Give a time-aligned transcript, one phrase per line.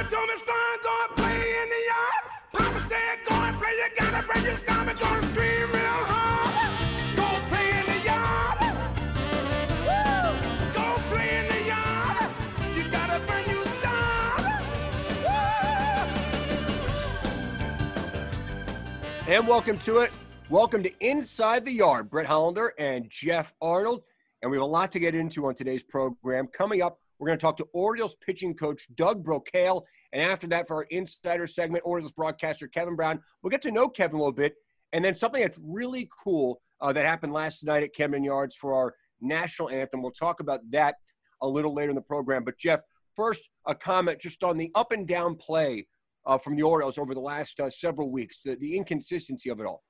[0.00, 2.24] Mama told me, son, go and play in the yard.
[2.54, 3.72] Papa said, go and play.
[3.72, 6.72] You gotta break your stomach, gonna scream real hard.
[7.16, 8.58] Go play in the yard.
[9.84, 10.32] Woo!
[10.72, 12.30] Go play in the yard.
[12.74, 14.40] You gotta burn you start.
[19.26, 19.34] Woo!
[19.34, 20.12] And welcome to it.
[20.48, 22.08] Welcome to Inside the Yard.
[22.08, 24.04] Brett Hollander and Geoff Arnold.
[24.40, 26.46] And we have a lot to get into on today's program.
[26.46, 29.82] Coming up, we're going to talk to Orioles pitching coach Doug Brocail.
[30.12, 33.20] And after that, for our insider segment, Orioles broadcaster Kevin Brown.
[33.42, 34.54] We'll get to know Kevin a little bit.
[34.94, 38.72] And then something that's really cool uh, that happened last night at Camden Yards for
[38.72, 40.02] our national anthem.
[40.02, 40.96] We'll talk about that
[41.42, 42.42] a little later in the program.
[42.42, 42.80] But, Geoff,
[43.14, 45.86] first, a comment just on the up and down play
[46.24, 49.66] uh, from the Orioles over the last uh, several weeks, the, the inconsistency of it
[49.66, 49.82] all.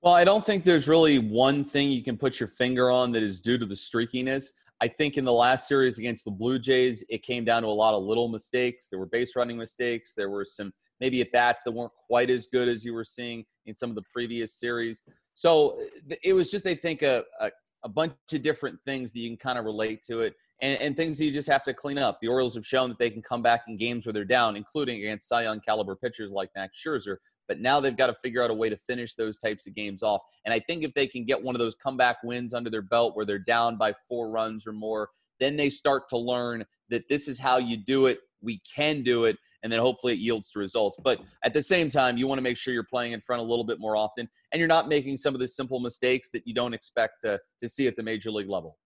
[0.00, 3.22] Well, I don't think there's really one thing you can put your finger on that
[3.22, 4.46] is due to the streakiness.
[4.80, 7.70] I think in the last series against the Blue Jays, it came down to a
[7.70, 8.88] lot of little mistakes.
[8.88, 10.14] There were base running mistakes.
[10.14, 13.44] There were some maybe at bats that weren't quite as good as you were seeing
[13.66, 15.02] in some of the previous series.
[15.34, 15.80] So
[16.10, 17.50] uh, it was just, I think, a, a,
[17.84, 20.96] a bunch of different things that you can kind of relate to it and, and
[20.96, 22.18] things that you just have to clean up.
[22.20, 24.98] The Orioles have shown that they can come back in games where they're down, including
[24.98, 27.16] against Cy Young caliber pitchers like Max Scherzer.
[27.48, 30.02] But now they've got to figure out a way to finish those types of games
[30.02, 30.20] off.
[30.44, 33.16] And I think if they can get one of those comeback wins under their belt
[33.16, 35.08] where they're down by four runs or more,
[35.40, 38.20] then they start to learn that this is how you do it.
[38.42, 39.36] We can do it.
[39.64, 40.98] And then hopefully it yields to results.
[41.02, 43.44] But at the same time, you want to make sure you're playing in front a
[43.44, 46.54] little bit more often and you're not making some of the simple mistakes that you
[46.54, 48.78] don't expect to, to see at the major league level.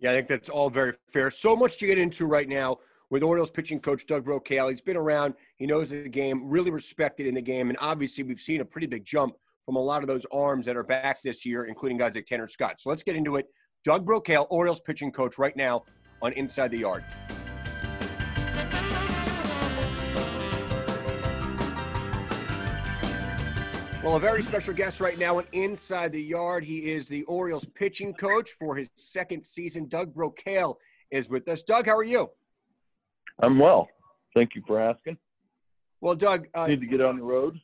[0.00, 1.30] Yeah, I think that's all very fair.
[1.30, 2.78] So much to get into right now
[3.10, 4.70] with Orioles pitching coach Doug Brocail.
[4.70, 8.40] He's been around, he knows the game, really respected in the game, and obviously we've
[8.40, 9.34] seen a pretty big jump
[9.66, 12.48] from a lot of those arms that are back this year, including guys like Tanner
[12.48, 12.80] Scott.
[12.80, 13.46] So let's get into it.
[13.84, 15.84] Doug Brocail, Orioles pitching coach, right now
[16.22, 17.04] on Inside the Yard.
[24.02, 26.64] Well, a very special guest right now on Inside the Yard.
[26.64, 29.88] He is the Orioles pitching coach for his second season.
[29.88, 30.76] Doug Brocail
[31.10, 31.62] is with us.
[31.62, 32.30] Doug, how are you?
[33.42, 33.88] I'm well.
[34.34, 35.16] Thank you for asking.
[36.00, 37.60] Well, Doug, uh, need to get on the road.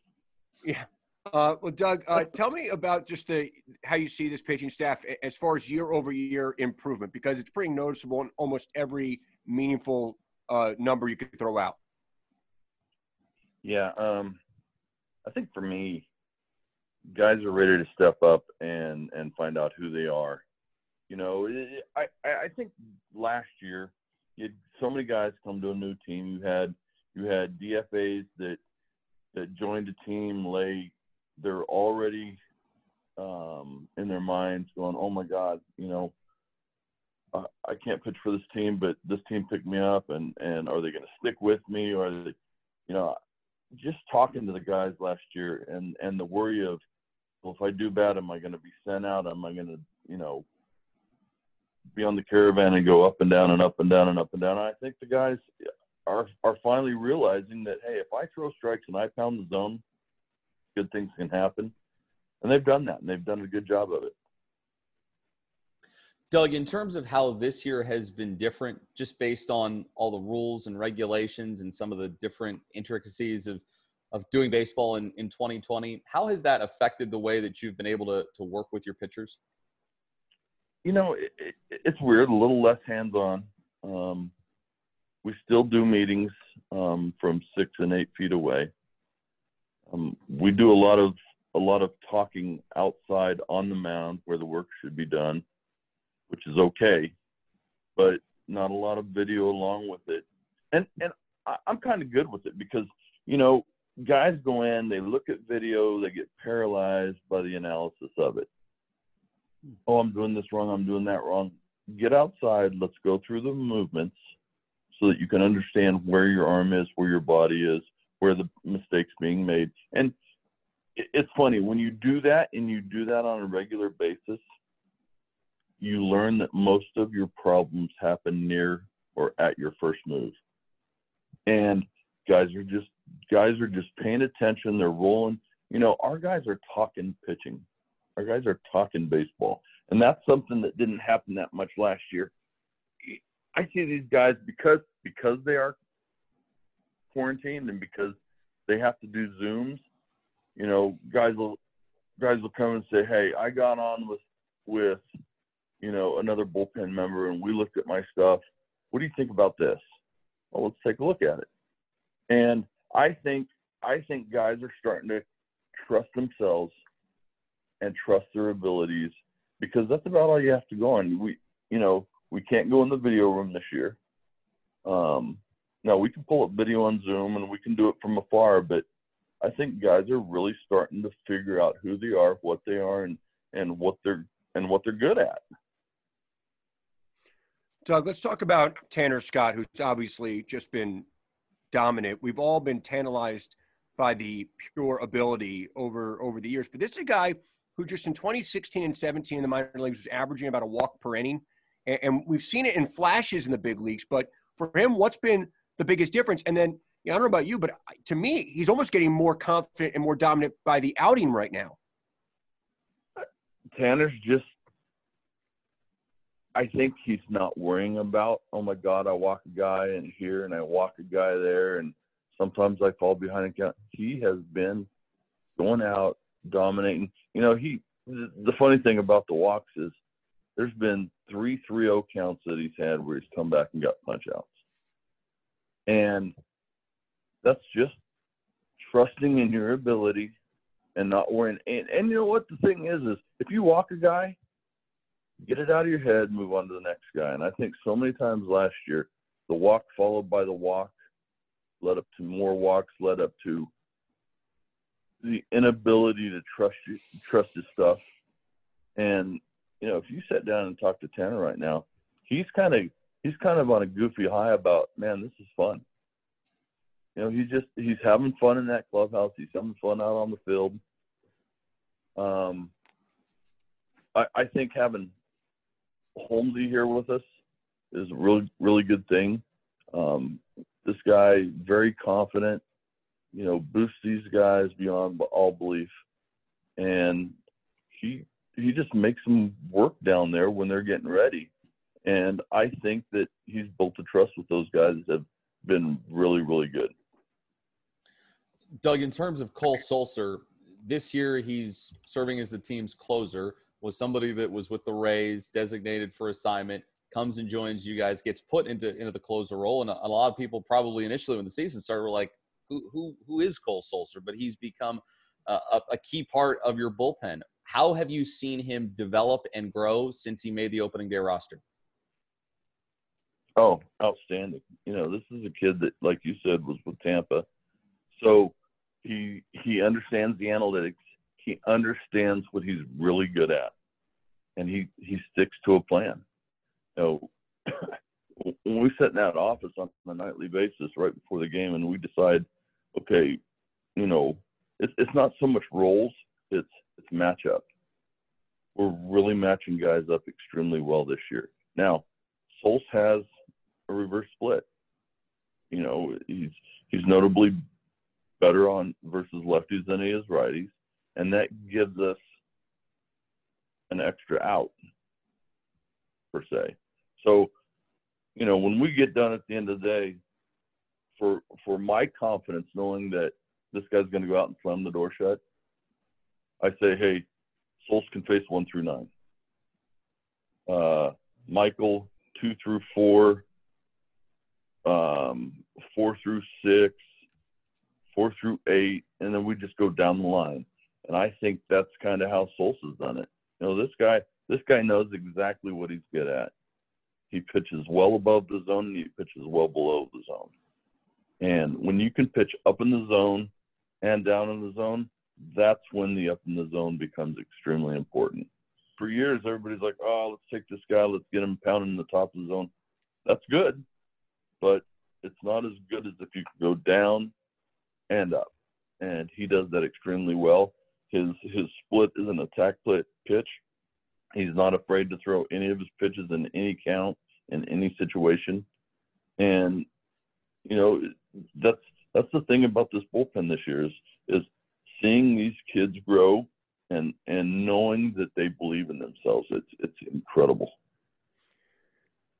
[0.64, 0.84] Yeah.
[1.32, 3.50] Uh, well, Doug, uh, tell me about just the
[3.84, 7.50] how you see this pitching staff as far as year over year improvement because it's
[7.50, 11.76] pretty noticeable in almost every meaningful uh, number you could throw out.
[13.62, 14.38] Yeah, um,
[15.26, 16.06] I think for me,
[17.14, 20.42] guys are ready to step up and and find out who they are.
[21.08, 21.48] You know,
[21.96, 22.70] I I think
[23.14, 23.90] last year
[24.36, 26.26] you had so many guys come to a new team.
[26.26, 26.74] You had
[27.14, 28.58] you had DFAs that
[29.34, 30.92] that joined the team late.
[31.42, 32.38] They're already
[33.18, 36.12] um, in their minds going, "Oh my God, you know,
[37.34, 40.68] I, I can't pitch for this team, but this team picked me up, and and
[40.68, 42.34] are they going to stick with me, or are they,
[42.88, 43.14] you know?"
[43.82, 46.78] Just talking to the guys last year, and and the worry of,
[47.42, 49.26] well, if I do bad, am I going to be sent out?
[49.26, 50.44] Am I going to, you know,
[51.94, 54.30] be on the caravan and go up and down and up and down and up
[54.32, 54.58] and down.
[54.58, 55.38] I think the guys
[56.06, 59.82] are are finally realizing that hey, if I throw strikes and I pound the zone,
[60.76, 61.72] good things can happen,
[62.42, 64.12] and they've done that and they've done a good job of it.
[66.30, 70.18] Doug, in terms of how this year has been different, just based on all the
[70.18, 73.62] rules and regulations and some of the different intricacies of
[74.12, 77.86] of doing baseball in, in 2020, how has that affected the way that you've been
[77.86, 79.38] able to, to work with your pitchers?
[80.86, 83.42] You know, it, it, it's weird, a little less hands-on.
[83.82, 84.30] Um,
[85.24, 86.30] we still do meetings
[86.70, 88.70] um, from six and eight feet away.
[89.92, 91.14] Um, we do a lot of
[91.56, 95.42] a lot of talking outside on the mound where the work should be done,
[96.28, 97.12] which is okay,
[97.96, 100.24] but not a lot of video along with it.
[100.72, 101.10] And and
[101.48, 102.86] I, I'm kind of good with it because
[103.26, 103.66] you know
[104.06, 108.48] guys go in, they look at video, they get paralyzed by the analysis of it
[109.86, 111.52] oh, I'm doing this wrong, I'm doing that wrong.
[111.98, 114.16] Get outside, let's go through the movements
[114.98, 117.82] so that you can understand where your arm is, where your body is,
[118.18, 119.70] where the mistake's being made.
[119.92, 120.12] And
[120.96, 124.40] it's funny, when you do that and you do that on a regular basis,
[125.78, 130.32] you learn that most of your problems happen near or at your first move.
[131.46, 131.84] And
[132.28, 132.88] guys are just
[133.30, 135.38] guys are just paying attention, they're rolling.
[135.70, 137.60] You know, our guys are talking pitching
[138.16, 142.30] our guys are talking baseball, and that's something that didn't happen that much last year.
[143.56, 145.76] I see these guys because because they are
[147.12, 148.12] quarantined and because
[148.68, 149.78] they have to do zooms.
[150.54, 151.56] You know, guys will
[152.20, 154.20] guys will come and say, "Hey, I got on with
[154.66, 155.00] with
[155.80, 158.40] you know another bullpen member, and we looked at my stuff.
[158.90, 159.78] What do you think about this?
[160.50, 161.48] Well, let's take a look at it.
[162.28, 162.64] And
[162.94, 163.48] I think
[163.82, 165.22] I think guys are starting to
[165.86, 166.72] trust themselves
[167.80, 169.10] and trust their abilities
[169.60, 171.18] because that's about all you have to go on.
[171.18, 171.38] We
[171.70, 173.96] you know, we can't go in the video room this year.
[174.84, 175.38] Um
[175.84, 178.60] now we can pull up video on Zoom and we can do it from afar,
[178.60, 178.84] but
[179.42, 183.04] I think guys are really starting to figure out who they are, what they are,
[183.04, 183.18] and
[183.52, 185.42] and what they're and what they're good at.
[187.84, 191.04] Doug, let's talk about Tanner Scott, who's obviously just been
[191.70, 192.18] dominant.
[192.20, 193.54] We've all been tantalized
[193.96, 197.34] by the pure ability over over the years, but this is a guy
[197.76, 201.00] who just in 2016 and 17 in the minor leagues was averaging about a walk
[201.00, 201.40] per inning,
[201.86, 204.04] and, we've seen it in flashes in the big leagues.
[204.08, 206.42] But for him, what's been the biggest difference?
[206.46, 207.70] And then I don't know about you, but
[208.06, 211.76] to me, he's almost getting more confident and more dominant by the outing right now.
[213.78, 214.44] Tanner's just,
[216.56, 220.46] I think he's not worrying about, oh my God, I walk a guy in here
[220.46, 221.94] and I walk a guy there, and
[222.38, 223.54] sometimes I fall behind.
[223.92, 224.86] He has been
[225.58, 226.18] going out,
[226.50, 227.10] dominating.
[227.34, 229.92] You know, he, the funny thing about the walks is
[230.56, 234.02] there's been three 3 0 counts that he's had where he's come back and got
[234.04, 234.48] punch outs.
[235.86, 236.34] And
[237.44, 237.94] that's just
[238.90, 240.32] trusting in your ability
[240.96, 241.58] and not worrying.
[241.66, 244.36] And, and you know what the thing is is if you walk a guy,
[245.46, 247.34] get it out of your head, move on to the next guy.
[247.34, 249.08] And I think so many times last year,
[249.48, 250.90] the walk followed by the walk
[251.82, 253.68] led up to more walks, led up to
[255.22, 256.98] the inability to trust you,
[257.30, 257.98] trust his stuff.
[258.96, 259.40] And
[259.80, 261.84] you know, if you sat down and talk to Tanner right now,
[262.24, 262.82] he's kind of
[263.22, 265.80] he's kind of on a goofy high about, man, this is fun
[267.16, 269.32] you know, he's just he's having fun in that clubhouse.
[269.36, 270.78] He's having fun out on the field.
[272.16, 272.70] Um,
[274.14, 275.10] I, I think having
[276.18, 277.22] Holmesy here with us
[277.92, 279.42] is a really really good thing.
[279.94, 280.38] Um,
[280.84, 282.62] this guy very confident,
[283.36, 285.90] you know, boosts these guys beyond all belief,
[286.78, 287.34] and
[288.00, 288.24] he
[288.56, 291.50] he just makes them work down there when they're getting ready.
[292.06, 295.24] And I think that he's built a trust with those guys that have
[295.66, 296.94] been really really good.
[298.80, 300.38] Doug, in terms of Cole Sulser,
[300.84, 303.54] this year he's serving as the team's closer.
[303.82, 306.82] Was somebody that was with the Rays, designated for assignment,
[307.12, 310.08] comes and joins you guys, gets put into into the closer role, and a, a
[310.08, 312.30] lot of people probably initially when the season started were like,
[312.68, 315.00] "Who who who is Cole Sulser?" But he's become
[315.46, 317.40] a, a key part of your bullpen.
[317.64, 321.60] How have you seen him develop and grow since he made the opening day roster?
[323.56, 324.60] Oh, outstanding!
[324.84, 327.44] You know, this is a kid that, like you said, was with Tampa
[328.22, 328.54] so
[329.02, 330.94] he he understands the analytics.
[331.36, 333.72] He understands what he's really good at,
[334.56, 336.20] and he he sticks to a plan.
[336.96, 337.30] You know,
[338.64, 341.86] when we sit in that office on a nightly basis right before the game, and
[341.86, 342.44] we decide,
[343.00, 343.38] okay,
[343.94, 344.36] you know,
[344.80, 346.12] it's it's not so much roles,
[346.50, 347.60] it's it's matchup.
[348.74, 351.48] We're really matching guys up extremely well this year.
[351.76, 352.04] Now,
[352.62, 353.22] Sols has
[353.88, 354.66] a reverse split.
[355.70, 356.50] You know, he's
[356.88, 357.54] he's notably
[358.40, 360.68] better on versus lefties than he is righties,
[361.16, 362.18] and that gives us
[363.90, 364.70] an extra out
[366.32, 366.76] per se.
[367.24, 367.50] So,
[368.34, 370.16] you know, when we get done at the end of the day,
[371.18, 373.32] for for my confidence, knowing that
[373.72, 375.40] this guy's going to go out and slam the door shut,
[376.62, 377.24] I say, hey,
[377.88, 379.08] Souls can face one through nine.
[380.68, 381.10] Uh,
[381.48, 382.08] Michael
[382.40, 383.44] two through four,
[384.84, 385.52] um,
[385.94, 386.94] four through six,
[388.14, 390.64] four through eight, and then we just go down the line.
[391.08, 393.28] And I think that's kind of how Sulser's done it.
[393.60, 396.52] You know, this guy, this guy knows exactly what he's good at.
[397.28, 400.50] He pitches well above the zone and he pitches well below the zone.
[401.40, 403.50] And when you can pitch up in the zone
[404.02, 405.08] and down in the zone,
[405.54, 408.46] that's when the up in the zone becomes extremely important.
[408.96, 412.34] For years, everybody's like, oh, let's take this guy, let's get him pounding the top
[412.34, 412.70] of the zone.
[413.26, 413.84] That's good,
[414.60, 414.82] but
[415.22, 417.32] it's not as good as if you go down
[418.08, 418.52] and up,
[419.00, 420.72] and he does that extremely well.
[421.08, 423.48] His his split is an attack pitch.
[424.34, 427.16] He's not afraid to throw any of his pitches in any count
[427.48, 428.64] in any situation,
[429.38, 429.84] and
[430.68, 431.00] you know
[431.56, 431.78] that's
[432.14, 433.92] that's the thing about this bullpen this year is
[434.28, 434.42] is
[435.02, 436.46] seeing these kids grow
[436.90, 439.46] and and knowing that they believe in themselves.
[439.50, 440.70] It's it's incredible.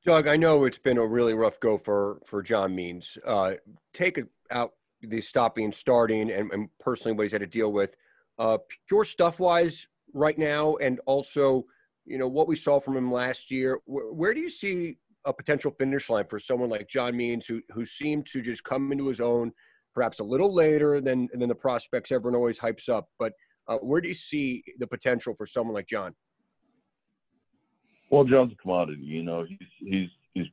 [0.05, 3.19] Doug, I know it's been a really rough go for for John Means.
[3.27, 3.55] Uh,
[3.93, 4.73] take out
[5.03, 7.97] the stopping starting and, and personally what he's had to deal with.
[8.39, 11.65] Uh, pure stuff wise right now, and also,
[12.05, 15.33] you know, what we saw from him last year, wh- where do you see a
[15.33, 19.09] potential finish line for someone like John Means who, who seemed to just come into
[19.09, 19.53] his own,
[19.95, 23.09] perhaps a little later than than the prospects everyone always hypes up.
[23.19, 23.33] But
[23.69, 26.15] uh, where do you see the potential for someone like John?
[28.11, 29.03] Well, John's a commodity.
[29.03, 30.47] You know, he's he's he's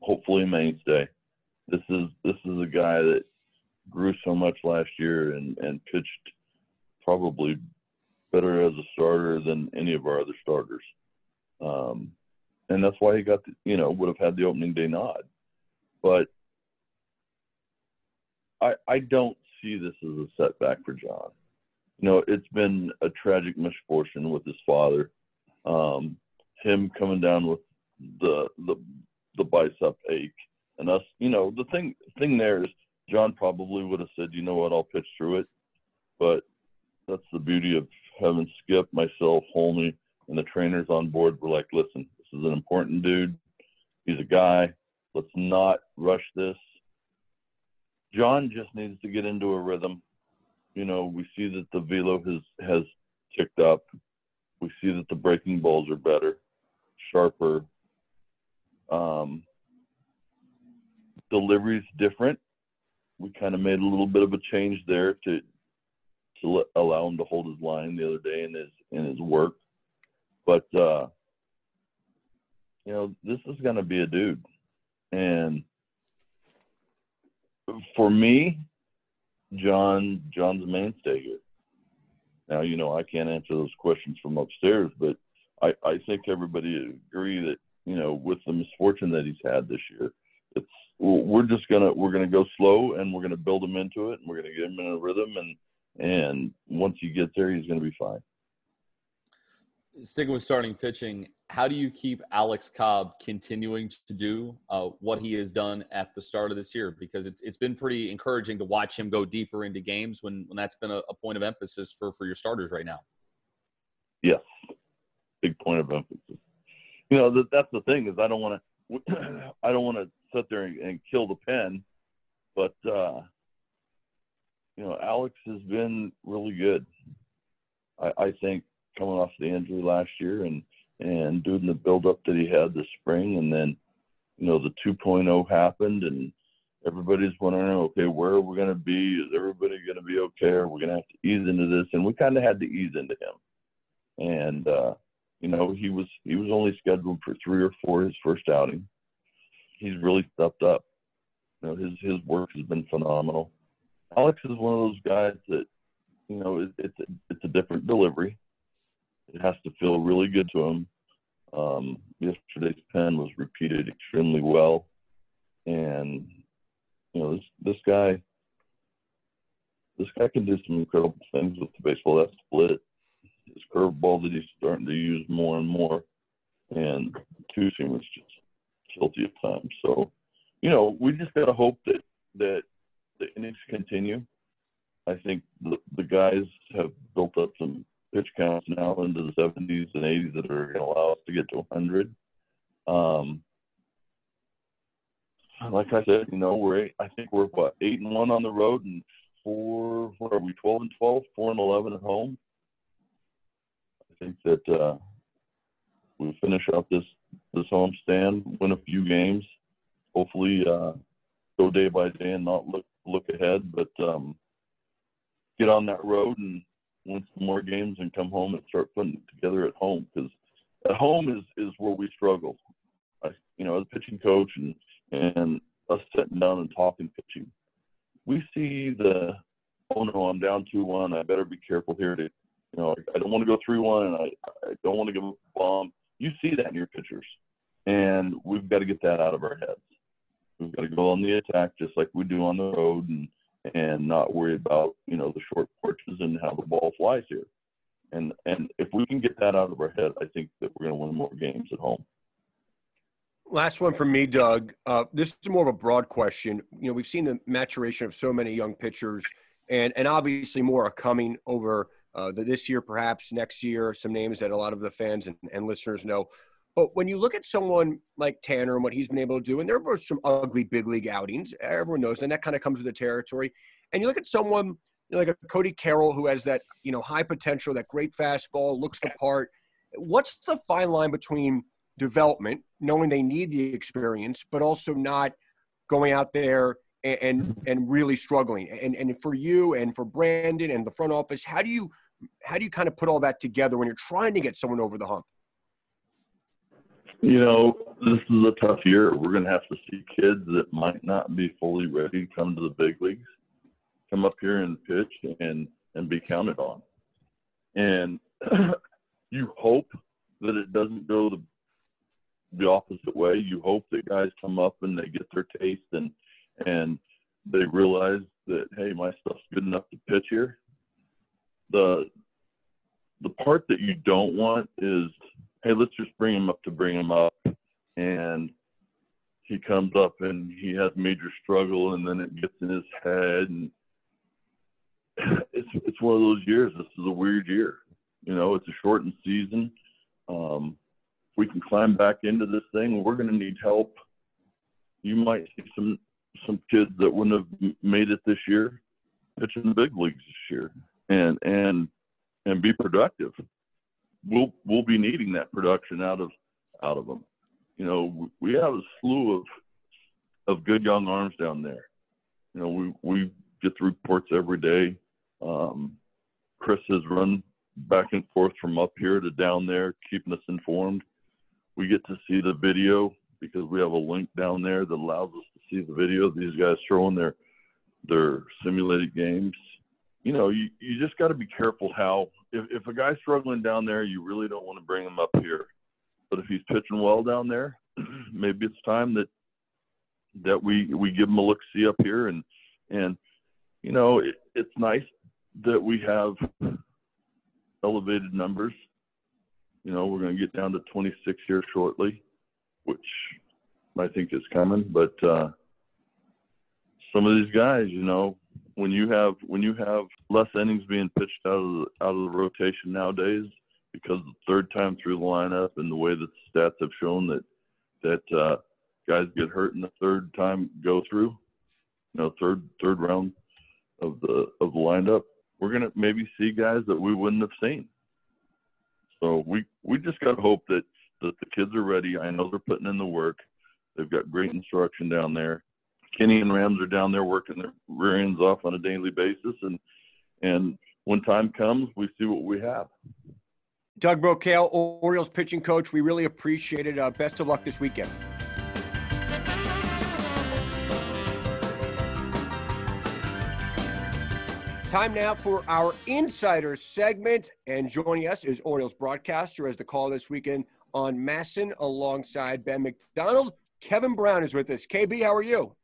[0.00, 1.08] hopefully a mainstay.
[1.68, 3.22] This is this is a guy that
[3.88, 6.08] grew so much last year and and pitched
[7.04, 7.56] probably
[8.32, 10.82] better as a starter than any of our other starters.
[11.60, 12.12] Um,
[12.72, 15.22] and that's why he got the, you know would have had the opening day nod.
[16.02, 16.28] But
[18.60, 21.30] I I don't see this as a setback for John.
[21.98, 25.10] You know, it's been a tragic misfortune with his father.
[25.64, 26.16] Um,
[26.62, 27.60] him coming down with
[28.20, 28.76] the the
[29.36, 30.30] the bicep ache
[30.78, 32.70] and us you know the thing thing there is
[33.08, 35.46] john probably would have said you know what i'll pitch through it
[36.18, 36.42] but
[37.08, 37.86] that's the beauty of
[38.20, 39.94] having skip myself holney
[40.28, 43.36] and the trainers on board were like listen is an important dude
[44.04, 44.72] he's a guy
[45.14, 46.56] let's not rush this
[48.14, 50.02] john just needs to get into a rhythm
[50.74, 52.82] you know we see that the velo has has
[53.36, 53.82] ticked up
[54.60, 56.36] we see that the breaking balls are better
[57.12, 57.64] sharper.
[58.90, 59.42] Um,
[61.30, 62.38] delivery's different.
[63.18, 65.40] We kind of made a little bit of a change there to
[66.42, 69.54] to allow him to hold his line the other day in his in his work.
[70.44, 71.06] But uh,
[72.84, 74.44] you know, this is going to be a dude,
[75.12, 75.62] and
[77.96, 78.58] for me,
[79.56, 81.38] John John's a mainstay here.
[82.48, 85.16] Now, you know, I can't answer those questions from upstairs, but
[85.62, 89.80] I, I think everybody agree that you know with the misfortune that he's had this
[89.90, 90.12] year,
[90.56, 90.66] it's
[90.98, 94.28] we're just gonna we're gonna go slow and we're gonna build him into it and
[94.28, 95.56] we're gonna get him in a rhythm and
[95.98, 98.20] and once you get there, he's gonna be fine.
[100.02, 105.20] Sticking with starting pitching, how do you keep Alex Cobb continuing to do uh, what
[105.20, 106.96] he has done at the start of this year?
[106.98, 110.56] Because it's it's been pretty encouraging to watch him go deeper into games when when
[110.56, 113.00] that's been a, a point of emphasis for for your starters right now.
[114.22, 114.40] Yes,
[115.42, 116.38] big point of emphasis.
[117.10, 118.62] You know, that that's the thing is I don't want
[119.08, 121.84] to I don't want to sit there and, and, kill the pen,
[122.56, 123.20] but uh,
[124.78, 126.86] you know, Alex has been really good.
[128.02, 128.64] I, I think
[128.96, 130.62] coming off the injury last year and
[131.02, 133.76] and doing the build up that he had this spring, and then
[134.38, 136.32] you know the 2.0 happened and
[136.86, 139.14] everybody's wondering, okay, where are we going to be?
[139.14, 140.54] Is everybody going to be okay?
[140.54, 141.86] Are we going to have to ease into this?
[141.92, 143.36] And we kind of had to ease into him.
[144.18, 144.94] And uh,
[145.40, 148.86] you know, he was he was only scheduled for three or four his first outing.
[149.78, 150.84] He's really stepped up.
[151.60, 153.50] You know, his his work has been phenomenal.
[154.16, 155.64] Alex is one of those guys that,
[156.28, 158.36] you know, it, it's a, it's a different delivery.
[159.32, 160.86] It has to feel really good to him.
[161.52, 164.86] Um, yesterday's pen was repeated extremely well,
[165.66, 166.26] and
[167.12, 168.22] you know this this guy
[169.98, 172.16] this guy can do some incredible things with the baseball.
[172.16, 172.80] That split
[173.46, 176.04] his curveball that he's starting to use more and more,
[176.70, 177.14] and
[177.54, 178.30] two seam is just
[178.98, 179.68] guilty at times.
[179.84, 180.10] So,
[180.62, 182.02] you know, we just got to hope that
[182.36, 182.62] that
[183.18, 184.22] the innings continue.
[185.06, 187.84] I think the the guys have built up some
[188.14, 191.32] pitch counts now into the 70s and 80s that are going to allow us to
[191.32, 192.14] get to 100.
[192.86, 193.42] Um,
[195.70, 198.42] like I said, you know, we're eight, I think we're what eight and one on
[198.42, 199.02] the road and
[199.44, 200.12] four.
[200.18, 200.52] What are we?
[200.54, 202.36] Twelve and 12, four and eleven at home
[204.10, 204.96] I think that uh,
[206.18, 207.04] we finish up this
[207.54, 209.44] this homestand, win a few games,
[210.14, 210.92] hopefully uh,
[211.58, 214.36] go day by day and not look look ahead, but um,
[215.58, 216.62] get on that road and
[217.04, 220.30] win some more games and come home and start putting it together at home because
[220.88, 222.56] at home is is where we struggle.
[223.24, 224.74] I, you know, as a pitching coach and
[225.12, 227.50] and us sitting down and talking pitching,
[228.26, 229.32] we see the
[229.94, 231.12] oh no, I'm down two one.
[231.12, 232.28] I better be careful here to
[232.76, 234.30] you know, I don't want to go three one, and I,
[234.66, 235.92] I don't want to give a bomb.
[236.18, 237.26] You see that in your pitchers,
[237.86, 239.80] and we've got to get that out of our heads.
[240.58, 243.28] We've got to go on the attack just like we do on the road, and
[243.74, 247.46] and not worry about you know the short porches and how the ball flies here.
[248.12, 250.88] And and if we can get that out of our head, I think that we're
[250.88, 252.04] going to win more games at home.
[253.50, 254.72] Last one from me, Doug.
[254.86, 256.62] Uh, this is more of a broad question.
[256.78, 259.24] You know, we've seen the maturation of so many young pitchers,
[259.68, 264.38] and and obviously more are coming over uh, this year, perhaps next year, some names
[264.40, 266.28] that a lot of the fans and, and, listeners know.
[266.74, 269.60] But when you look at someone like Tanner and what he's been able to do,
[269.60, 272.78] and there were some ugly big league outings, everyone knows, and that kind of comes
[272.78, 273.52] with the territory.
[273.92, 274.76] And you look at someone you
[275.10, 278.80] know, like a Cody Carroll who has that you know high potential, that great fastball,
[278.80, 279.50] looks the part.
[279.96, 281.64] What's the fine line between
[281.98, 285.32] development, knowing they need the experience, but also not
[285.88, 288.70] going out there and and, and really struggling.
[288.70, 291.90] And and for you and for Brandon and the front office, how do you
[292.44, 294.80] how do you kind of put all that together when you're trying to get someone
[294.80, 295.24] over the hump?
[297.22, 299.16] You know, this is a tough year.
[299.16, 302.60] We're going to have to see kids that might not be fully ready come to
[302.60, 303.26] the big leagues
[304.12, 306.82] come up here and pitch and and be counted on.
[307.74, 308.20] And
[309.30, 309.86] you hope
[310.42, 311.40] that it doesn't go the
[312.58, 313.36] the opposite way.
[313.36, 316.10] You hope that guys come up and they get their taste and
[316.66, 316.98] and
[317.50, 320.58] they realize that hey, my stuff's good enough to pitch here.
[321.70, 322.10] The
[323.22, 325.06] the part that you don't want is
[325.64, 327.34] hey, let's just bring him up to bring him up,
[327.96, 328.50] and
[329.44, 333.48] he comes up and he has major struggle, and then it gets in his head,
[333.48, 333.70] and
[335.52, 336.72] it's it's one of those years.
[336.76, 337.78] This is a weird year.
[338.24, 339.72] You know, it's a shortened season.
[340.28, 340.76] Um,
[341.32, 343.94] if we can climb back into this thing, we're going to need help.
[345.02, 345.98] You might see some
[346.46, 348.80] some kids that wouldn't have made it this year
[349.38, 350.70] pitching the big leagues this year,
[351.08, 351.88] and and
[352.46, 353.32] and be productive.
[354.26, 356.30] We'll we'll be needing that production out of
[356.82, 357.24] out of them.
[357.76, 359.44] You know, we have a slew of
[360.48, 361.86] of good young arms down there.
[362.54, 364.96] You know, we we get the reports every day.
[365.40, 365.92] Um,
[366.60, 367.42] Chris has run
[367.76, 371.02] back and forth from up here to down there, keeping us informed.
[371.76, 375.30] We get to see the video because we have a link down there that allows
[375.30, 377.34] us to see the video of these guys throwing their
[378.08, 379.54] their simulated games.
[380.22, 383.62] You know, you, you just got to be careful how if, if a guy's struggling
[383.62, 385.66] down there, you really don't want to bring him up here.
[386.30, 387.78] But if he's pitching well down there,
[388.32, 389.28] maybe it's time that
[390.44, 392.42] that we we give him a look see up here and
[392.88, 393.18] and
[393.82, 395.02] you know it, it's nice
[395.62, 396.34] that we have
[397.84, 398.72] elevated numbers.
[399.84, 402.22] You know, we're going to get down to 26 here shortly,
[402.84, 402.98] which
[403.98, 404.84] I think is coming.
[404.88, 405.48] But uh,
[407.12, 408.36] some of these guys, you know,
[408.76, 412.32] when you have when you have less innings being pitched out of the, out of
[412.32, 413.44] the rotation nowadays,
[413.92, 417.26] because the third time through the lineup and the way that the stats have shown
[417.26, 417.44] that
[418.02, 418.56] that uh,
[419.08, 421.36] guys get hurt in the third time go through,
[422.14, 423.32] you know, third third round
[424.00, 425.22] of the of the lineup,
[425.60, 427.86] we're gonna maybe see guys that we wouldn't have seen.
[429.20, 430.82] So we we just got to hope that
[431.20, 432.18] that the kids are ready.
[432.18, 433.36] I know they're putting in the work.
[433.96, 435.62] They've got great instruction down there.
[436.16, 439.54] Kenny and Rams are down there working their rear ends off on a daily basis,
[439.62, 439.78] and
[440.42, 442.86] and when time comes, we see what we have.
[443.98, 446.98] Doug Brocail, Orioles pitching coach, we really appreciate it.
[446.98, 448.10] Uh, best of luck this weekend.
[454.88, 457.50] Time now for our insider segment.
[457.66, 462.82] And joining us is Orioles broadcaster as the call this weekend on MASN alongside Ben
[462.82, 463.54] McDonald.
[463.80, 464.84] Kevin Brown is with us.
[464.84, 465.74] KB, how are you?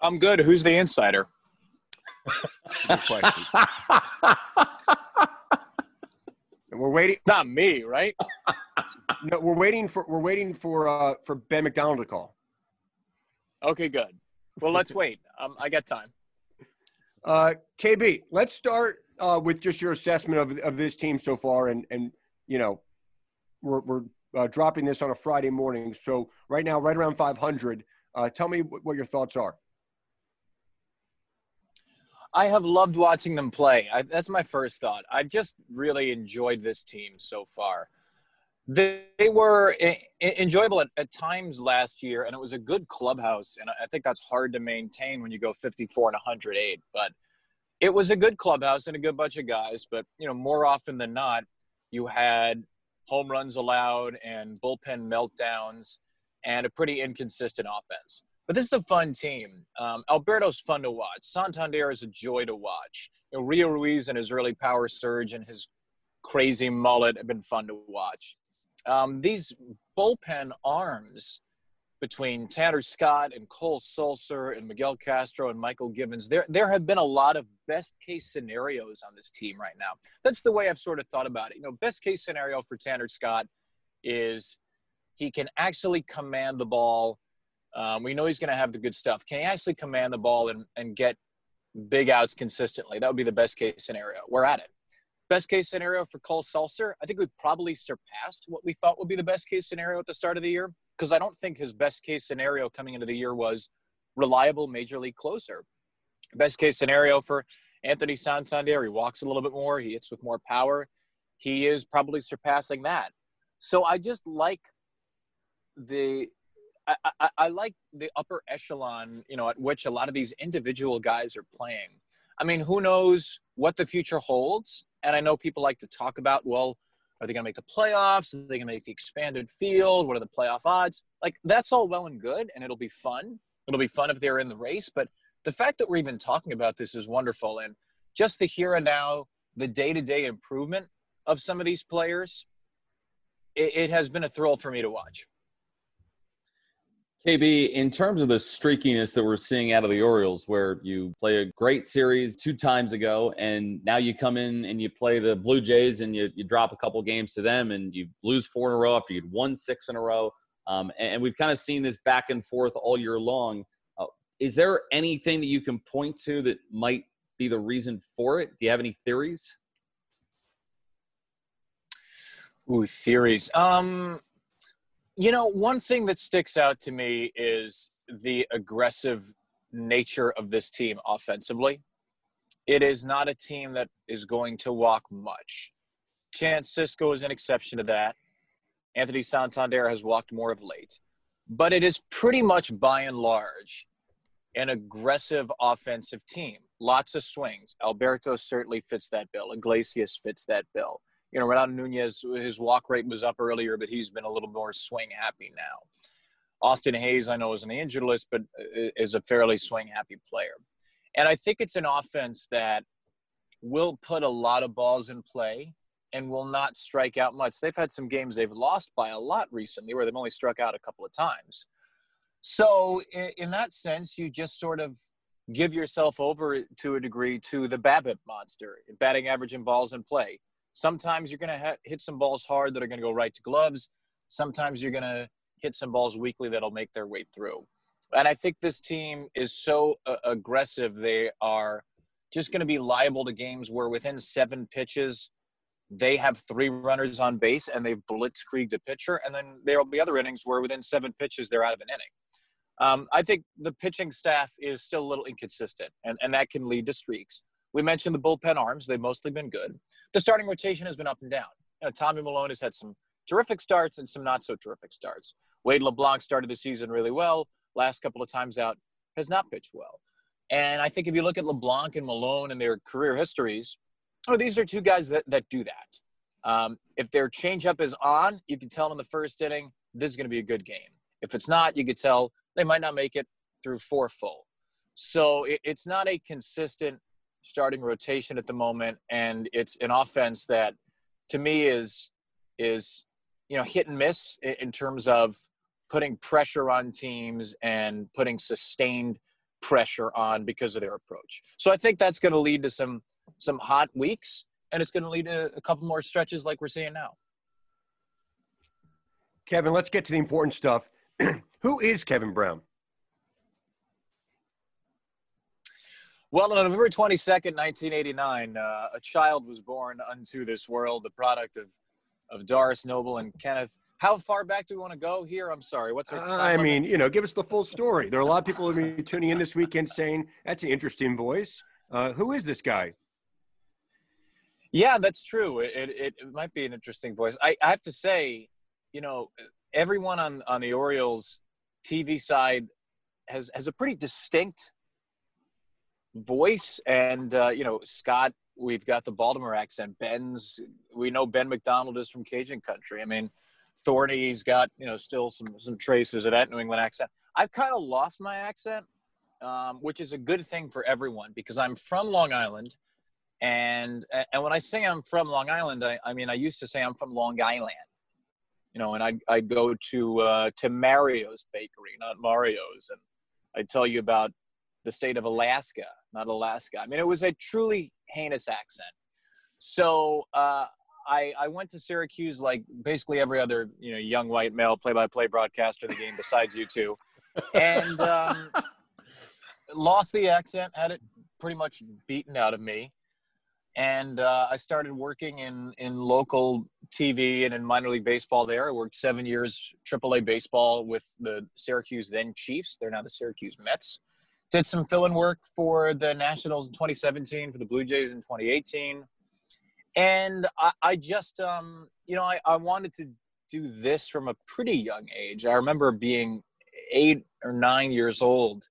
[0.00, 0.40] I'm good.
[0.40, 1.28] Who's the insider?
[6.76, 7.16] And we're waiting.
[7.16, 8.14] It's not me, right?
[9.24, 12.36] No, we're waiting for we're waiting for uh, for Ben McDonald to call.
[13.62, 14.18] Okay, good.
[14.60, 15.20] Well, let's wait.
[15.40, 16.12] Um, I got time.
[17.24, 21.68] Uh, KB, let's start uh, with just your assessment of, of this team so far,
[21.68, 22.12] and and
[22.46, 22.82] you know,
[23.62, 24.02] we're we're
[24.36, 27.84] uh, dropping this on a Friday morning, so right now, right around 500.
[28.14, 29.56] Uh, tell me what, what your thoughts are.
[32.36, 33.88] I have loved watching them play.
[33.92, 35.04] I, that's my first thought.
[35.10, 37.88] I just really enjoyed this team so far.
[38.68, 42.58] They, they were I- I- enjoyable at, at times last year, and it was a
[42.58, 43.56] good clubhouse.
[43.58, 46.80] And I I think that's hard to maintain when you go 54 and 108.
[46.92, 47.12] But
[47.80, 49.86] it was a good clubhouse and a good bunch of guys.
[49.90, 51.44] But you know, more often than not,
[51.90, 52.64] you had
[53.06, 55.98] home runs allowed and bullpen meltdowns,
[56.44, 58.22] and a pretty inconsistent offense.
[58.46, 59.66] But this is a fun team.
[59.78, 61.22] Um, Alberto's fun to watch.
[61.22, 63.10] Santander is a joy to watch.
[63.32, 65.68] You know, Rio Ruiz and his early power surge and his
[66.22, 68.36] crazy mullet have been fun to watch.
[68.84, 69.52] Um, these
[69.98, 71.40] bullpen arms
[72.00, 76.86] between Tanner Scott and Cole Sulser and Miguel Castro and Mychal Givens, there there have
[76.86, 79.92] been a lot of best case scenarios on this team right now.
[80.22, 81.56] That's the way I've sort of thought about it.
[81.56, 83.46] You know, best case scenario for Tanner Scott
[84.04, 84.58] is
[85.16, 87.18] he can actually command the ball.
[87.76, 89.22] Um, we know he's going to have the good stuff.
[89.26, 91.16] Can he actually command the ball and, and get
[91.88, 92.98] big outs consistently?
[92.98, 94.20] That would be the best case scenario.
[94.28, 94.68] We're at it.
[95.28, 99.08] Best case scenario for Cole Sulser, I think we probably surpassed what we thought would
[99.08, 101.58] be the best case scenario at the start of the year because I don't think
[101.58, 103.68] his best case scenario coming into the year was
[104.14, 105.64] reliable major league closer.
[106.34, 107.44] Best case scenario for
[107.82, 110.86] Anthony Santander, he walks a little bit more, he hits with more power.
[111.38, 113.10] He is probably surpassing that.
[113.58, 114.60] So I just like
[115.76, 116.28] the
[116.86, 120.32] I, I, I like the upper echelon, you know, at which a lot of these
[120.40, 122.00] individual guys are playing.
[122.38, 124.86] I mean, who knows what the future holds?
[125.02, 126.76] And I know people like to talk about, well,
[127.20, 128.34] are they going to make the playoffs?
[128.34, 130.06] Are they going to make the expanded field?
[130.06, 131.02] What are the playoff odds?
[131.22, 133.38] Like, that's all well and good, and it'll be fun.
[133.66, 134.90] It'll be fun if they're in the race.
[134.94, 135.08] But
[135.44, 137.58] the fact that we're even talking about this is wonderful.
[137.58, 137.74] And
[138.14, 140.88] just the here and now, the day to day improvement
[141.26, 142.44] of some of these players,
[143.54, 145.26] it, it has been a thrill for me to watch.
[147.26, 151.12] KB, in terms of the streakiness that we're seeing out of the Orioles, where you
[151.18, 155.18] play a great series two times ago, and now you come in and you play
[155.18, 158.46] the Blue Jays and you, you drop a couple games to them and you lose
[158.46, 160.30] four in a row after you'd won six in a row.
[160.68, 163.64] Um, and, we've kind of seen this back and forth all year long.
[163.98, 164.06] Uh,
[164.38, 167.06] is there anything that you can point to that might
[167.40, 168.50] be the reason for it?
[168.50, 169.56] Do you have any theories?
[172.70, 173.50] Ooh, theories.
[173.52, 174.20] Um,
[175.16, 179.32] you know, one thing that sticks out to me is the aggressive
[179.72, 181.80] nature of this team offensively.
[182.66, 185.72] It is not a team that is going to walk much.
[186.32, 188.16] Chance Sisco is an exception to that.
[188.94, 190.98] Anthony Santander has walked more of late.
[191.48, 193.86] But it is pretty much by and large
[194.54, 196.56] an aggressive offensive team.
[196.80, 197.76] Lots of swings.
[197.82, 199.52] Alberto certainly fits that bill.
[199.52, 201.00] Iglesias fits that bill
[201.32, 204.48] you know, Renato Nunez, his walk rate was up earlier, but he's been a little
[204.48, 205.86] more swing happy now.
[206.62, 208.42] Austin Hays, I know, is an injured list, but
[208.96, 210.54] is a fairly swing happy player.
[211.16, 212.84] And I think it's an offense that
[213.62, 215.74] will put a lot of balls in play
[216.12, 217.60] and will not strike out much.
[217.60, 220.74] They've had some games they've lost by a lot recently where they've only struck out
[220.74, 221.66] a couple of times.
[222.40, 223.02] So,
[223.36, 224.98] in that sense, you just sort of
[225.52, 230.02] give yourself over to a degree to the BABIP monster, batting average and balls in
[230.02, 230.38] play.
[230.76, 233.32] Sometimes you're going to ha- hit some balls hard that are going to go right
[233.32, 233.88] to gloves.
[234.28, 235.26] Sometimes you're going to
[235.62, 237.64] hit some balls weakly that'll make their way through.
[238.14, 240.94] And I think this team is so uh, aggressive.
[240.94, 241.82] They are
[242.30, 245.30] just going to be liable to games where within seven pitches,
[245.90, 249.22] they have three runners on base and they've blitzkrieged a pitcher.
[249.24, 251.88] And then there will be other innings where within seven pitches, they're out of an
[251.88, 252.12] inning.
[252.82, 256.68] Um, I think the pitching staff is still a little inconsistent, and, and that can
[256.68, 257.44] lead to streaks.
[257.72, 259.78] We mentioned the bullpen arms; they've mostly been good.
[260.16, 261.44] The starting rotation has been up and down.
[261.82, 262.96] You know, Tommy Milone has had some
[263.28, 265.34] terrific starts and some not so terrific starts.
[265.62, 267.48] Wade LeBlanc started the season really well.
[267.74, 268.78] Last couple of times out,
[269.18, 270.00] has not pitched well.
[270.50, 273.76] And I think if you look at LeBlanc and Milone and their career histories,
[274.26, 276.50] oh, these are two guys that, that do that.
[276.50, 280.16] Um, if their changeup is on, you can tell in the first inning, this is
[280.16, 280.78] going to be a good game.
[281.20, 283.26] If it's not, you could tell they might not make it
[283.62, 284.46] through four full.
[284.94, 287.00] So it, it's not a consistent
[287.46, 290.74] starting rotation at the moment, and it's an offense that,
[291.30, 292.10] to me, is
[292.58, 293.04] is
[293.48, 295.36] you know hit and miss in terms of
[295.88, 299.18] putting pressure on teams and putting sustained
[299.62, 301.42] pressure on because of their approach.
[301.56, 303.02] So I think that's going to lead to some
[303.38, 306.68] some hot weeks, and it's going to lead to a couple more stretches like we're
[306.68, 307.12] seeing now.
[309.46, 310.88] Kevin, let's get to the important stuff.
[311.60, 312.62] Who is Kevin Brown?
[316.36, 321.56] Well, on November 22nd, 1989, uh, a child was born unto this world, the product
[321.56, 321.64] of,
[322.30, 323.78] of Doris Noble and Kenneth.
[323.96, 325.48] How far back do we want to go here?
[325.48, 325.94] I'm sorry.
[325.94, 326.38] What's our time?
[326.38, 328.10] I mean, you know, give us the full story.
[328.10, 330.68] There are a lot of people who are tuning in this weekend saying, that's an
[330.68, 331.62] interesting voice.
[331.90, 332.92] Uh, who is this guy?
[334.72, 335.60] Yeah, that's true.
[335.60, 337.38] It, it, it might be an interesting voice.
[337.40, 338.50] I, I have to say,
[338.92, 339.30] you know,
[339.72, 341.40] everyone on, on the Orioles
[341.82, 342.66] TV side
[343.26, 344.70] has, has a pretty distinct
[346.24, 349.98] voice and uh, you know scott we've got the baltimore accent.
[349.98, 350.60] Ben's
[350.94, 353.02] we know ben mcdonald is from cajun country.
[353.02, 353.30] I mean
[353.84, 357.10] thorny's got you know still some some traces of that new england accent.
[357.34, 358.86] I've kind of lost my accent
[359.42, 362.74] um, which is a good thing for everyone because i'm from long island.
[363.42, 366.66] And and when i say i'm from long island i, I mean i used to
[366.66, 367.74] say i'm from long island
[368.72, 372.90] you know and i i go to uh, to mario's bakery not mario's.
[372.90, 373.00] And
[373.54, 374.32] i tell you about
[374.86, 375.84] the state of Alaska,
[376.16, 376.78] not Alaska.
[376.80, 378.88] I mean, it was a truly heinous accent.
[379.58, 380.66] So uh,
[381.06, 385.28] I, I went to Syracuse like basically every other you know young white male play-by-play
[385.28, 386.96] broadcaster of the game besides you two,
[387.54, 388.50] and um,
[389.74, 391.00] lost the accent, had it
[391.38, 392.92] pretty much beaten out of me,
[393.76, 398.46] and uh, I started working in in local TV and in minor league baseball.
[398.46, 402.78] There, I worked seven years AAA baseball with the Syracuse then Chiefs.
[402.80, 404.00] They're now the Syracuse Mets
[404.50, 409.04] did some fill-in work for the Nationals in 2017, for the Blue Jays in 2018,
[409.96, 413.08] and I, I just, um, you know, I, I wanted to
[413.50, 415.46] do this from a pretty young age.
[415.46, 416.42] I remember being
[416.92, 418.68] eight or nine years old,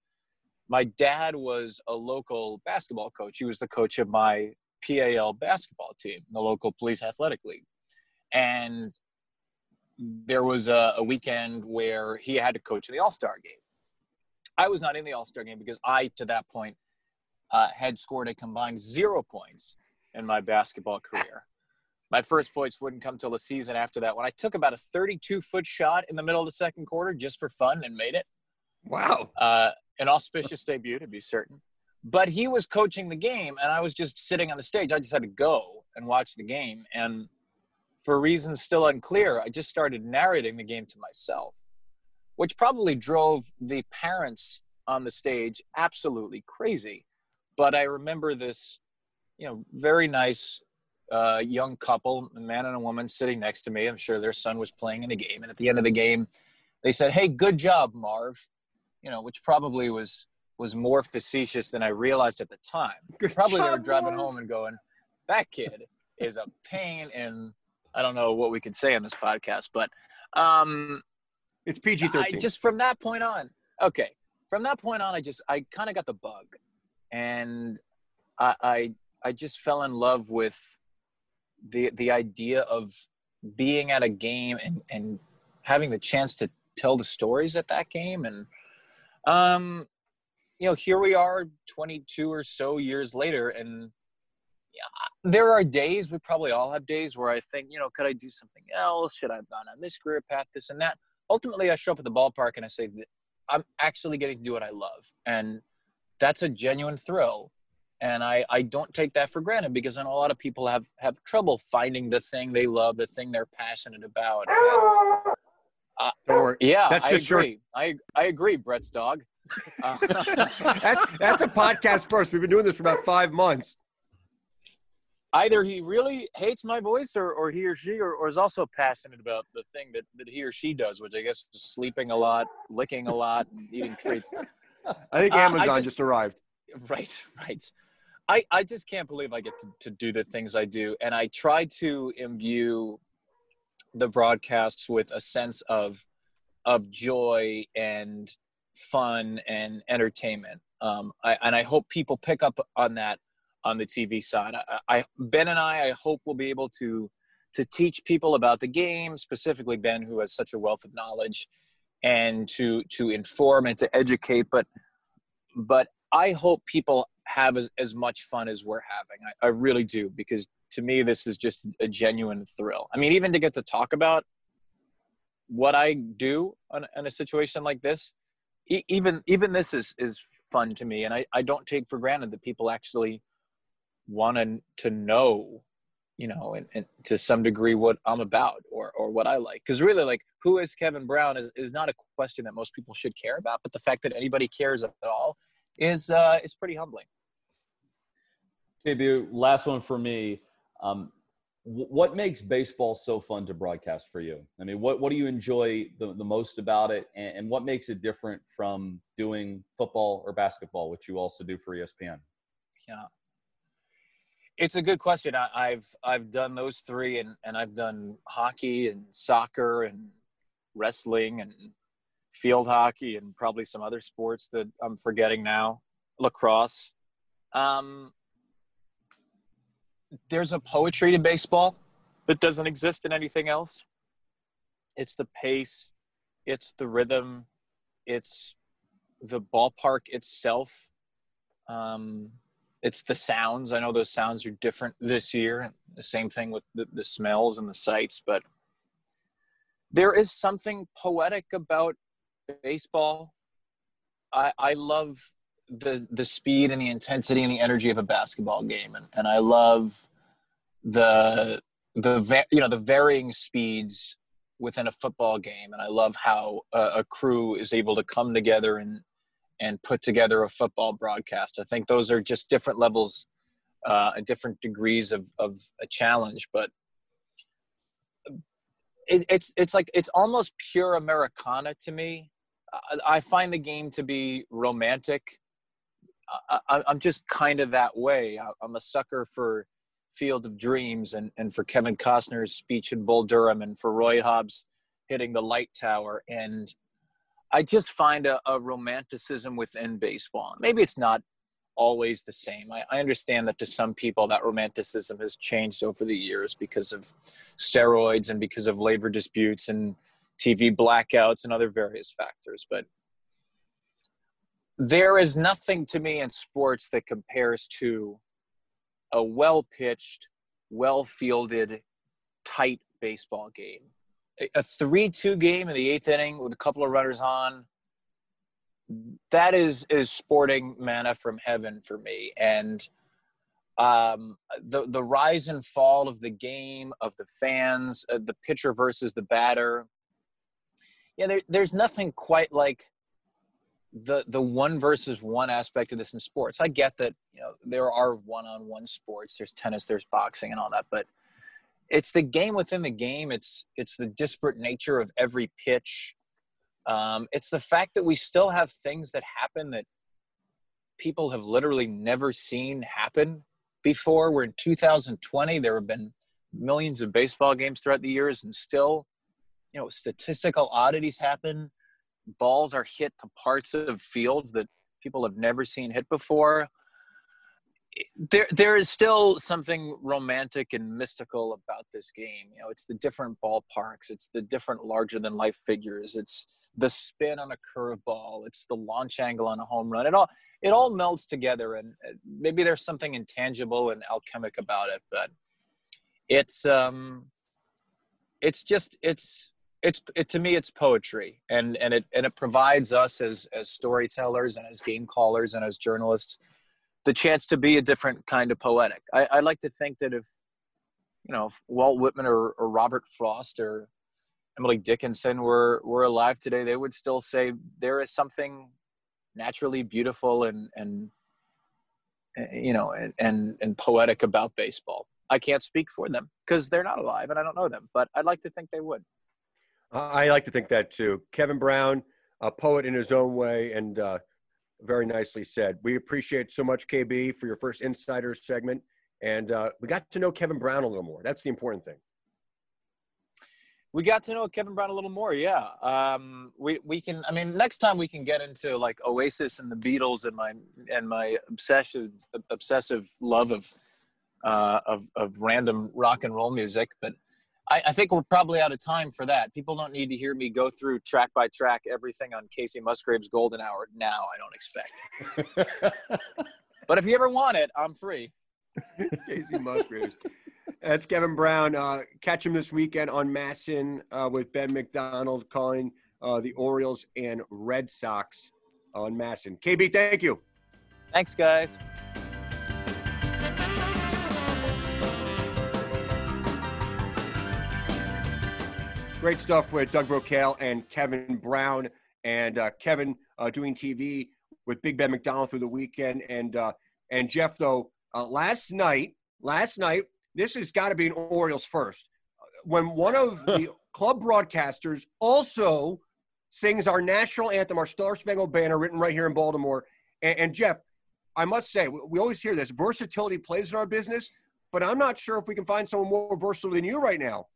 [0.69, 3.37] my dad was a local basketball coach.
[3.37, 4.51] He was the coach of my
[4.85, 7.65] PAL basketball team, the local police athletic league.
[8.33, 8.93] And
[9.97, 13.53] there was a, a weekend where he had to coach in the All Star game.
[14.57, 16.77] I was not in the All Star game because I, to that point,
[17.51, 19.75] uh, had scored a combined zero points
[20.13, 21.43] in my basketball career.
[22.11, 24.77] My first points wouldn't come till the season after that when I took about a
[24.77, 28.15] 32 foot shot in the middle of the second quarter just for fun and made
[28.15, 28.25] it.
[28.85, 29.31] Wow.
[29.35, 31.61] Uh, an auspicious debut, to be certain.
[32.03, 34.91] But he was coaching the game, and I was just sitting on the stage.
[34.91, 36.83] I just had to go and watch the game.
[36.93, 37.27] And
[37.99, 41.55] for reasons still unclear, I just started narrating the game to myself,
[42.35, 47.05] which probably drove the parents on the stage absolutely crazy.
[47.57, 48.79] But I remember this,
[49.37, 50.61] you know, very nice
[51.11, 53.87] uh, young couple, a man and a woman, sitting next to me.
[53.87, 55.43] I'm sure their son was playing in the game.
[55.43, 56.27] And at the end of the game,
[56.83, 58.47] they said, "Hey, good job, Marv,"
[59.01, 62.93] you know, which probably was was more facetious than I realized at the time.
[63.19, 64.19] Good probably they were driving Marv.
[64.19, 64.77] home and going,
[65.27, 65.83] "That kid
[66.17, 67.53] is a pain." in
[67.93, 69.89] I don't know what we could say on this podcast, but
[70.33, 71.01] um,
[71.65, 72.39] It's PG thirteen.
[72.39, 73.49] just from that point on,
[73.81, 74.11] okay,
[74.49, 76.45] from that point on, I just I kind of got the bug,
[77.11, 77.79] and
[78.39, 78.91] I, I
[79.23, 80.59] I just fell in love with
[81.67, 82.93] the the idea of
[83.55, 85.19] being at a game and and
[85.63, 88.25] having the chance to tell the stories at that game.
[88.25, 88.45] And
[89.27, 89.87] um
[90.59, 93.91] you know here we are 22 or so years later and
[94.73, 98.05] yeah, there are days we probably all have days where i think you know could
[98.05, 99.15] i do something else?
[99.15, 100.97] Should i have gone on this career path this and that
[101.29, 103.05] ultimately i show up at the ballpark and i say that
[103.49, 105.61] i'm actually getting to do what i love and
[106.19, 107.51] that's a genuine thrill
[108.01, 110.67] and I, I don't take that for granted because I know a lot of people
[110.67, 114.45] have have trouble finding the thing they love, the thing they're passionate about.
[114.49, 115.35] And,
[116.27, 116.57] Don't worry.
[116.59, 117.59] yeah, That's I just your- agree.
[117.73, 119.23] I I agree, Brett's dog.
[119.81, 122.33] Uh, That's that's a podcast first.
[122.33, 123.77] We've been doing this for about five months.
[125.43, 128.65] Either he really hates my voice, or, or he or she, or, or is also
[128.75, 132.09] passionate about the thing that, that he or she does, which I guess is sleeping
[132.11, 134.33] a lot, licking a lot, and eating treats.
[135.11, 136.35] I think Uh, I Amazon just- just arrived.
[136.89, 137.13] right
[137.47, 137.63] right
[138.27, 141.15] i i just can't believe i get to, to do the things i do and
[141.15, 142.99] i try to imbue
[143.93, 146.03] the broadcasts with a sense of
[146.65, 148.35] of joy and
[148.73, 153.19] fun and entertainment um I, and i hope people pick up on that
[153.65, 157.09] on the tv side I, I ben and i i hope we'll be able to
[157.55, 161.47] to teach people about the game specifically ben who has such a wealth of knowledge
[162.03, 164.65] and to to inform and to educate but
[165.55, 169.25] but I hope people have as, as much fun as we're having.
[169.41, 172.87] I, I really do because to me this is just a genuine thrill.
[172.93, 174.23] I mean, even to get to talk about
[175.47, 178.13] what I do on, in a situation like this,
[178.67, 181.99] e- even even this is is fun to me, and I, I don't take for
[181.99, 183.21] granted that people actually
[184.07, 185.61] want to know,
[186.17, 189.61] you know, and, and to some degree what I'm about or or what I like.
[189.65, 192.93] Because really, like, who is Kevin Brown is is not a question that most people
[192.93, 195.37] should care about, but the fact that anybody cares at all
[195.77, 197.05] is uh, is pretty humbling.
[198.83, 200.41] Maybe last one for me.
[200.81, 201.11] Um,
[201.65, 204.39] what makes baseball so fun to broadcast for you?
[204.61, 207.07] I mean, what, what do you enjoy the, the most about it?
[207.15, 211.57] And, and what makes it different from doing football or basketball, which you also do
[211.57, 212.19] for ESPN?
[212.87, 213.05] Yeah.
[214.57, 215.35] It's a good question.
[215.35, 220.07] I, I've I've done those three, and, and I've done hockey and soccer and
[220.73, 221.53] wrestling and
[222.31, 225.81] field hockey and probably some other sports that I'm forgetting now,
[226.19, 226.93] lacrosse.
[227.53, 228.13] Um,
[230.29, 231.75] there's a poetry to baseball
[232.27, 233.83] that doesn't exist in anything else.
[234.95, 235.91] It's the pace,
[236.45, 237.45] it's the rhythm,
[238.05, 238.55] it's
[239.21, 240.87] the ballpark itself.
[241.67, 242.31] Um,
[242.85, 243.73] it's the sounds.
[243.73, 245.73] I know those sounds are different this year.
[245.95, 248.43] The same thing with the, the smells and the sights, but
[249.91, 251.95] there is something poetic about
[252.61, 253.33] baseball.
[254.31, 255.31] I, I love
[255.67, 259.27] the the speed and the intensity and the energy of a basketball game, and, and
[259.27, 260.05] I love
[260.83, 261.61] the
[261.95, 264.15] the you know the varying speeds
[264.59, 268.35] within a football game, and I love how a, a crew is able to come
[268.35, 269.01] together and
[269.59, 271.59] and put together a football broadcast.
[271.59, 273.27] I think those are just different levels,
[273.85, 276.49] uh, different degrees of, of a challenge.
[276.53, 276.69] But
[279.07, 282.31] it, it's it's like it's almost pure Americana to me.
[282.73, 285.21] I, I find the game to be romantic.
[286.49, 288.39] I, I'm just kind of that way.
[288.39, 289.67] I, I'm a sucker for
[290.11, 294.21] Field of Dreams and, and for Kevin Costner's speech in Bull Durham and for Roy
[294.21, 294.65] Hobbs
[295.07, 296.73] hitting the light tower and
[297.55, 300.55] I just find a, a romanticism within baseball.
[300.59, 301.21] Maybe it's not
[301.77, 302.69] always the same.
[302.69, 306.91] I, I, understand that to some people that romanticism has changed over the years because
[306.91, 307.13] of
[307.57, 309.95] steroids and because of labor disputes and
[310.37, 312.67] TV blackouts and other various factors.
[312.69, 312.87] But
[314.77, 318.19] there is nothing to me in sports that compares to
[319.13, 320.27] a well pitched,
[320.69, 321.79] well fielded,
[322.43, 323.91] tight baseball game.
[324.53, 327.65] A 3 2 game in the eighth inning with a couple of runners on
[329.31, 332.31] that is is sporting manna from heaven for me.
[332.37, 332.87] And
[333.77, 338.73] um, the the rise and fall of the game of the fans uh, the pitcher
[338.73, 339.87] versus the batter.
[341.17, 342.89] Yeah there, there's nothing quite like
[343.91, 346.61] the the one versus one aspect of this in sports.
[346.61, 349.37] I get that you know there are one-on-one sports.
[349.37, 351.07] There's tennis there's boxing and all that but
[351.89, 356.15] it's the game within the game it's it's the disparate nature of every pitch
[356.87, 359.85] um, it's the fact that we still have things that happen that
[360.97, 363.43] people have literally never seen happen
[363.83, 364.31] before.
[364.31, 365.59] We're in 2020.
[365.59, 366.13] There have been
[366.53, 369.05] millions of baseball games throughout the years, and still,
[369.73, 371.71] you know, statistical oddities happen.
[372.39, 374.67] Balls are hit to parts of fields that
[375.01, 376.67] people have never seen hit before
[378.31, 382.47] there there is still something romantic and mystical about this game.
[382.53, 386.89] You know, it's the different ballparks, it's the different larger than life figures, it's the
[386.89, 390.07] spin on a curveball, it's the launch angle on a home run.
[390.07, 390.29] It all
[390.61, 395.29] it all melts together, and uh, maybe there's something intangible and alchemic about it, but
[396.27, 397.25] it's um,
[398.41, 399.51] it's just it's
[399.83, 403.69] it's it to me it's poetry and and it and it provides us as as
[403.69, 406.39] storytellers and as game callers and as journalists
[407.05, 409.01] the chance to be a different kind of poetic.
[409.13, 410.27] I, I like to think that if,
[411.27, 413.87] you know, if Walt Whitman or, or Robert Frost or
[414.59, 418.69] Emily Dickinson were, were alive today, they would still say there is something
[419.35, 421.09] naturally beautiful and, and
[422.51, 425.07] you know, and, and, and poetic about baseball.
[425.29, 428.09] I can't speak for them because they're not alive and I don't know them, but
[428.15, 429.03] I'd like to think they would.
[429.91, 431.21] I like to think that too.
[431.31, 432.03] Kevin Brown,
[432.41, 434.19] a poet in his own way, and uh,
[434.81, 435.77] very nicely said.
[435.83, 438.81] We appreciate so much, KB, for your first insider segment.
[439.21, 441.21] And uh, we got to know Kevin Brown a little more.
[441.23, 441.95] That's the important thing.
[443.93, 445.67] We got to know Kevin Brown a little more, yeah.
[445.81, 447.23] Um, we we can.
[447.29, 450.51] I mean, next time we can get into like Oasis and the Beatles and my
[450.93, 452.11] and my obsessive
[452.49, 453.73] obsessive love of
[454.43, 456.91] uh, of of random rock and roll music.
[457.01, 457.13] But
[457.69, 459.53] I, I, think we're probably out of time for that.
[459.53, 463.29] People don't need to hear me go through track by track everything on Kacey Musgraves'
[463.29, 464.21] Golden Hour now.
[464.33, 465.93] I don't expect.
[466.87, 468.31] but if you ever want it, I'm free.
[469.27, 470.15] Kacey Musgraves.
[470.81, 471.75] That's Kevin Brown.
[471.75, 477.05] Uh, catch him this weekend on MASN uh, with Ben McDonald calling uh, the Orioles
[477.15, 478.51] and Red Sox
[478.93, 479.59] on MASN.
[479.61, 480.39] KB, thank you.
[481.11, 481.77] Thanks, guys.
[489.25, 491.89] Great stuff with Doug Brocail and Kevin Brown.
[492.23, 494.27] And uh, Kevin uh, doing TV
[494.67, 496.21] with Big Ben McDonald through the weekend.
[496.29, 496.73] And uh,
[497.09, 500.03] and Geoff, though, uh, last night, last night,
[500.35, 502.07] this has got to be an Orioles first.
[502.65, 506.01] When one of the club broadcasters also
[506.49, 509.85] sings our national anthem, our Star Spangled Banner, written right here in Baltimore.
[510.21, 510.77] And, and Geoff,
[511.35, 514.29] I must say, we, we always hear this versatility plays in our business,
[514.71, 517.47] but I'm not sure if we can find someone more versatile than you right now.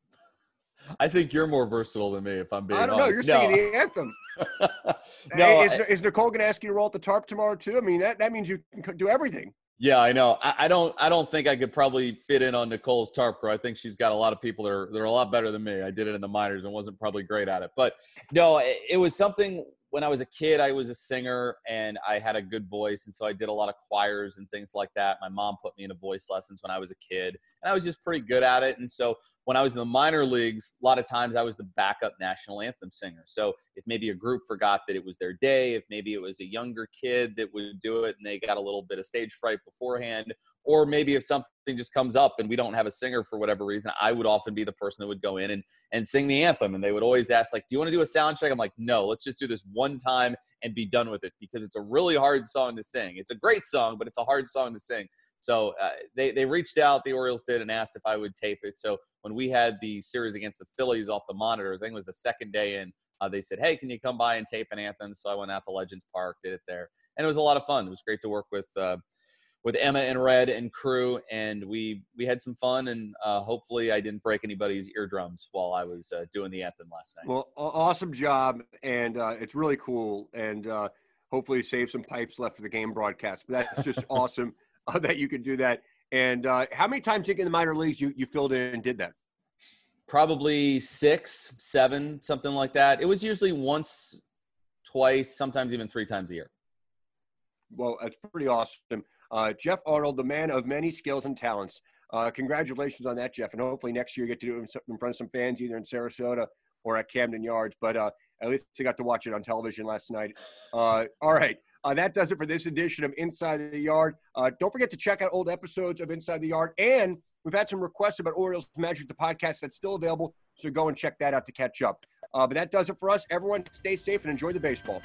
[0.99, 3.27] I think you're more versatile than me, if I'm being I don't honest.
[3.27, 3.41] know.
[3.41, 4.15] You're singing the anthem.
[5.35, 7.55] no, is, I, is, Nicole going to ask you to roll out the tarp tomorrow
[7.55, 7.77] too?
[7.77, 9.53] I mean, that, that means you can do everything.
[9.77, 10.37] Yeah, I know.
[10.43, 10.93] I, I, don't.
[10.97, 13.49] I don't think I could probably fit in on Nicole's tarp crew.
[13.49, 15.51] I think she's got a lot of people that are that are a lot better
[15.51, 15.81] than me.
[15.81, 17.71] I did it in the minors and wasn't probably great at it.
[17.77, 17.93] But
[18.33, 21.97] no, it, it was something when I was a kid, I was a singer and
[22.07, 23.05] I had a good voice.
[23.05, 25.17] And so I did a lot of choirs and things like that.
[25.19, 27.83] My mom put me into voice lessons when I was a kid and I was
[27.83, 28.77] just pretty good at it.
[28.77, 29.15] And so
[29.49, 32.13] when I was in the minor leagues, a lot of times I was the backup
[32.19, 33.23] national anthem singer.
[33.25, 36.39] So if maybe a group forgot that it was their day, if maybe it was
[36.39, 39.33] a younger kid that would do it and they got a little bit of stage
[39.33, 40.35] fright beforehand,
[40.65, 43.65] or maybe if something just comes up and we don't have a singer for whatever
[43.65, 46.43] reason, I would often be the person that would go in and, and sing the
[46.43, 46.75] anthem.
[46.75, 48.51] And they would always ask, like, do you want to do a sound check?
[48.51, 51.63] I'm like, no, let's just do this one time and be done with it because
[51.63, 53.15] it's a really hard song to sing.
[53.17, 55.07] It's a great song, but it's a hard song to sing.
[55.39, 58.59] So uh, they, they reached out, the Orioles did, and asked if I would tape
[58.63, 58.77] it.
[58.77, 61.95] So when we had the series against the Phillies off the monitors, I think it
[61.95, 64.67] was the second day in, uh, they said, hey, can you come by and tape
[64.71, 65.13] an anthem?
[65.13, 66.89] So I went out to Legends Park, did it there.
[67.17, 67.87] And it was a lot of fun.
[67.87, 68.67] It was great to work with.
[68.77, 68.97] Uh,
[69.65, 73.91] with Emma and Red and crew, and we we had some fun, and uh, hopefully
[73.91, 77.27] I didn't break anybody's eardrums while I was uh, doing the anthem last night.
[77.27, 80.89] Well, awesome job, and uh, it's really cool, and uh,
[81.29, 83.45] hopefully save some pipes left for the game broadcast.
[83.49, 84.53] But that's just awesome
[84.87, 85.81] uh, that you could do that.
[86.11, 88.83] And uh, how many times you in the minor leagues you, you filled in and
[88.83, 89.13] did that?
[90.07, 92.99] Probably six, seven, something like that.
[93.01, 94.19] It was usually once,
[94.85, 96.49] twice, sometimes even three times a year.
[97.75, 99.03] Well, that's pretty awesome.
[99.31, 101.79] Uh, Geoff Arnold, the man of many skills and talents.
[102.11, 103.53] Uh, congratulations on that, Geoff.
[103.53, 105.77] And hopefully next year you get to do it in front of some fans, either
[105.77, 106.47] in Sarasota
[106.83, 107.75] or at Camden Yards.
[107.79, 108.09] But uh,
[108.41, 110.35] at least I got to watch it on television last night.
[110.73, 111.57] Uh, all right.
[111.83, 114.15] Uh, that does it for this edition of Inside the Yard.
[114.35, 116.71] Uh, don't forget to check out old episodes of Inside the Yard.
[116.77, 120.35] And we've had some requests about Orioles Magic, the podcast that's still available.
[120.55, 122.05] So go and check that out to catch up.
[122.33, 123.25] but that does it for us.
[123.29, 125.01] Everyone stay safe and enjoy the baseball.